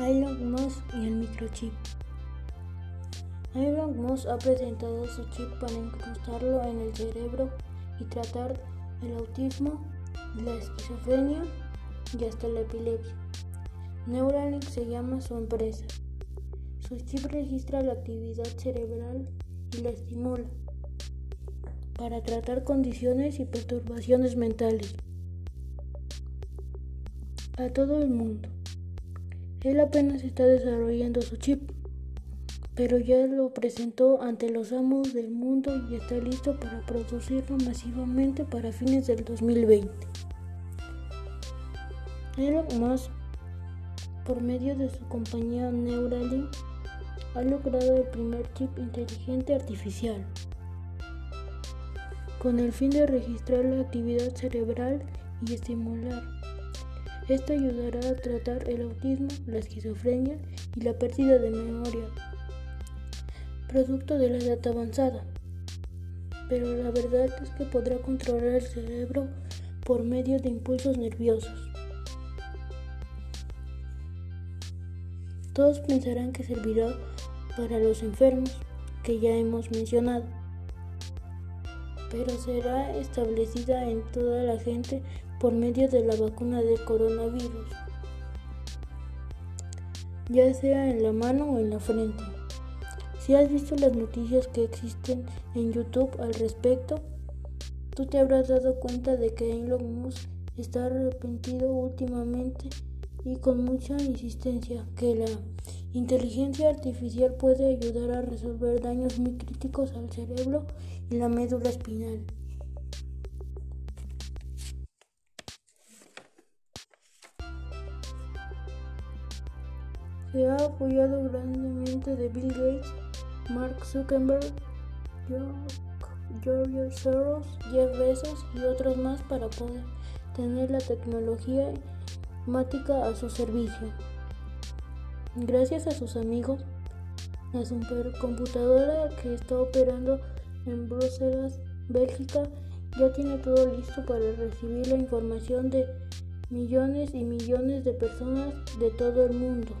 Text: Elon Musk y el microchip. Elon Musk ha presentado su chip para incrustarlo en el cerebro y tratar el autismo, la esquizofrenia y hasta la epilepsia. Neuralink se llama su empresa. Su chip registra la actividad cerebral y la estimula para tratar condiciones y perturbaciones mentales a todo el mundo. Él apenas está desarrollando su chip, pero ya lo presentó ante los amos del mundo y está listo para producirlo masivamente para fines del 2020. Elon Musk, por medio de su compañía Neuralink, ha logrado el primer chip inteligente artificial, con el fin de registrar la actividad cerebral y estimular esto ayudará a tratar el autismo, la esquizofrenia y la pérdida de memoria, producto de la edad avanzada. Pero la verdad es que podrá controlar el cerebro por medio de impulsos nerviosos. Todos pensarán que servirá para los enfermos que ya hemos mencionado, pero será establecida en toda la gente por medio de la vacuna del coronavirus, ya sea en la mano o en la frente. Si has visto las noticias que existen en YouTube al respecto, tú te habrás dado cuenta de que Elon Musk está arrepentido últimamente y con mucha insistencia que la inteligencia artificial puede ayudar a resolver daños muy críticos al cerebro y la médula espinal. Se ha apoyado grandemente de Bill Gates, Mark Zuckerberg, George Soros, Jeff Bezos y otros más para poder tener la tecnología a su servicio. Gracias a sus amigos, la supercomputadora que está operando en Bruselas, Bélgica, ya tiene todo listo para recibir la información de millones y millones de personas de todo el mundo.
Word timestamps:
Elon 0.00 0.50
Musk 0.50 0.82
y 0.92 1.06
el 1.06 1.14
microchip. 1.14 1.72
Elon 3.54 3.96
Musk 3.96 4.26
ha 4.26 4.36
presentado 4.38 5.06
su 5.06 5.24
chip 5.30 5.48
para 5.60 5.72
incrustarlo 5.72 6.64
en 6.64 6.80
el 6.80 6.96
cerebro 6.96 7.50
y 8.00 8.04
tratar 8.04 8.60
el 9.02 9.16
autismo, 9.16 9.84
la 10.34 10.54
esquizofrenia 10.54 11.44
y 12.18 12.24
hasta 12.24 12.48
la 12.48 12.62
epilepsia. 12.62 13.14
Neuralink 14.08 14.64
se 14.64 14.84
llama 14.84 15.20
su 15.20 15.36
empresa. 15.36 15.84
Su 16.80 16.96
chip 16.96 17.26
registra 17.26 17.80
la 17.80 17.92
actividad 17.92 18.46
cerebral 18.58 19.28
y 19.76 19.82
la 19.82 19.90
estimula 19.90 20.44
para 21.96 22.20
tratar 22.20 22.64
condiciones 22.64 23.38
y 23.38 23.44
perturbaciones 23.44 24.34
mentales 24.34 24.96
a 27.56 27.68
todo 27.68 28.02
el 28.02 28.10
mundo. 28.10 28.48
Él 29.64 29.80
apenas 29.80 30.22
está 30.22 30.44
desarrollando 30.44 31.22
su 31.22 31.38
chip, 31.38 31.70
pero 32.74 32.98
ya 32.98 33.26
lo 33.26 33.54
presentó 33.54 34.20
ante 34.20 34.50
los 34.50 34.74
amos 34.74 35.14
del 35.14 35.30
mundo 35.30 35.72
y 35.88 35.94
está 35.94 36.16
listo 36.16 36.60
para 36.60 36.82
producirlo 36.82 37.56
masivamente 37.64 38.44
para 38.44 38.72
fines 38.72 39.06
del 39.06 39.24
2020. 39.24 39.90
Elon 42.36 42.66
Musk, 42.78 43.10
por 44.26 44.42
medio 44.42 44.76
de 44.76 44.90
su 44.90 45.02
compañía 45.08 45.70
Neuralink, 45.70 46.50
ha 47.34 47.42
logrado 47.42 47.96
el 47.96 48.08
primer 48.08 48.52
chip 48.52 48.78
inteligente 48.78 49.54
artificial, 49.54 50.26
con 52.38 52.60
el 52.60 52.70
fin 52.70 52.90
de 52.90 53.06
registrar 53.06 53.64
la 53.64 53.80
actividad 53.80 54.30
cerebral 54.34 55.02
y 55.46 55.54
estimular 55.54 56.22
esto 57.28 57.52
ayudará 57.54 58.10
a 58.10 58.16
tratar 58.16 58.68
el 58.68 58.82
autismo, 58.82 59.28
la 59.46 59.58
esquizofrenia 59.58 60.36
y 60.76 60.80
la 60.82 60.92
pérdida 60.92 61.38
de 61.38 61.50
memoria, 61.50 62.04
producto 63.68 64.18
de 64.18 64.28
la 64.30 64.38
edad 64.38 64.66
avanzada. 64.66 65.24
Pero 66.48 66.76
la 66.76 66.90
verdad 66.90 67.30
es 67.42 67.50
que 67.50 67.64
podrá 67.64 67.96
controlar 67.96 68.56
el 68.56 68.62
cerebro 68.62 69.28
por 69.84 70.02
medio 70.02 70.38
de 70.38 70.50
impulsos 70.50 70.98
nerviosos. 70.98 71.70
Todos 75.54 75.78
pensarán 75.80 76.32
que 76.32 76.42
servirá 76.42 76.94
para 77.56 77.78
los 77.78 78.02
enfermos 78.02 78.50
que 79.02 79.20
ya 79.20 79.30
hemos 79.30 79.70
mencionado, 79.70 80.24
pero 82.16 82.38
será 82.38 82.96
establecida 82.96 83.90
en 83.90 84.02
toda 84.12 84.44
la 84.44 84.58
gente 84.58 85.02
por 85.40 85.52
medio 85.52 85.88
de 85.88 86.04
la 86.04 86.14
vacuna 86.14 86.62
del 86.62 86.82
coronavirus, 86.84 87.66
ya 90.28 90.54
sea 90.54 90.90
en 90.90 91.02
la 91.02 91.12
mano 91.12 91.46
o 91.50 91.58
en 91.58 91.70
la 91.70 91.80
frente. 91.80 92.22
Si 93.18 93.34
has 93.34 93.50
visto 93.50 93.74
las 93.74 93.96
noticias 93.96 94.46
que 94.46 94.62
existen 94.62 95.24
en 95.56 95.72
YouTube 95.72 96.10
al 96.20 96.32
respecto, 96.34 97.00
tú 97.96 98.06
te 98.06 98.20
habrás 98.20 98.46
dado 98.48 98.78
cuenta 98.78 99.16
de 99.16 99.34
que 99.34 99.50
Elon 99.50 100.02
Musk 100.02 100.28
está 100.56 100.86
arrepentido 100.86 101.72
últimamente 101.72 102.68
y 103.24 103.36
con 103.36 103.64
mucha 103.64 103.96
insistencia 104.00 104.84
que 104.96 105.14
la 105.14 105.26
inteligencia 105.92 106.68
artificial 106.68 107.34
puede 107.34 107.76
ayudar 107.76 108.10
a 108.10 108.22
resolver 108.22 108.80
daños 108.82 109.18
muy 109.18 109.36
críticos 109.36 109.92
al 109.94 110.10
cerebro 110.10 110.66
y 111.10 111.16
la 111.16 111.28
médula 111.28 111.70
espinal. 111.70 112.24
Se 120.32 120.46
ha 120.48 120.56
apoyado 120.56 121.22
grandemente 121.30 122.16
de 122.16 122.28
Bill 122.28 122.48
Gates, 122.48 122.92
Mark 123.50 123.84
Zuckerberg, 123.84 124.52
George 126.42 126.90
Soros, 126.90 127.46
Jeff 127.70 127.96
Bezos 127.98 128.44
y 128.54 128.64
otros 128.64 128.96
más 128.96 129.22
para 129.22 129.48
poder 129.48 129.84
tener 130.34 130.70
la 130.72 130.78
tecnología 130.78 131.72
a 132.46 133.14
su 133.14 133.30
servicio. 133.30 133.88
Gracias 135.34 135.86
a 135.86 135.92
sus 135.92 136.16
amigos, 136.16 136.60
la 137.52 137.64
supercomputadora 137.64 139.08
que 139.22 139.34
está 139.34 139.58
operando 139.58 140.20
en 140.66 140.88
Bruselas, 140.88 141.58
Bélgica, 141.88 142.42
ya 142.98 143.12
tiene 143.12 143.38
todo 143.38 143.74
listo 143.74 144.04
para 144.04 144.20
recibir 144.32 144.86
la 144.88 144.96
información 144.96 145.70
de 145.70 145.86
millones 146.50 147.14
y 147.14 147.24
millones 147.24 147.84
de 147.84 147.94
personas 147.94 148.54
de 148.78 148.90
todo 148.90 149.24
el 149.24 149.32
mundo. 149.32 149.72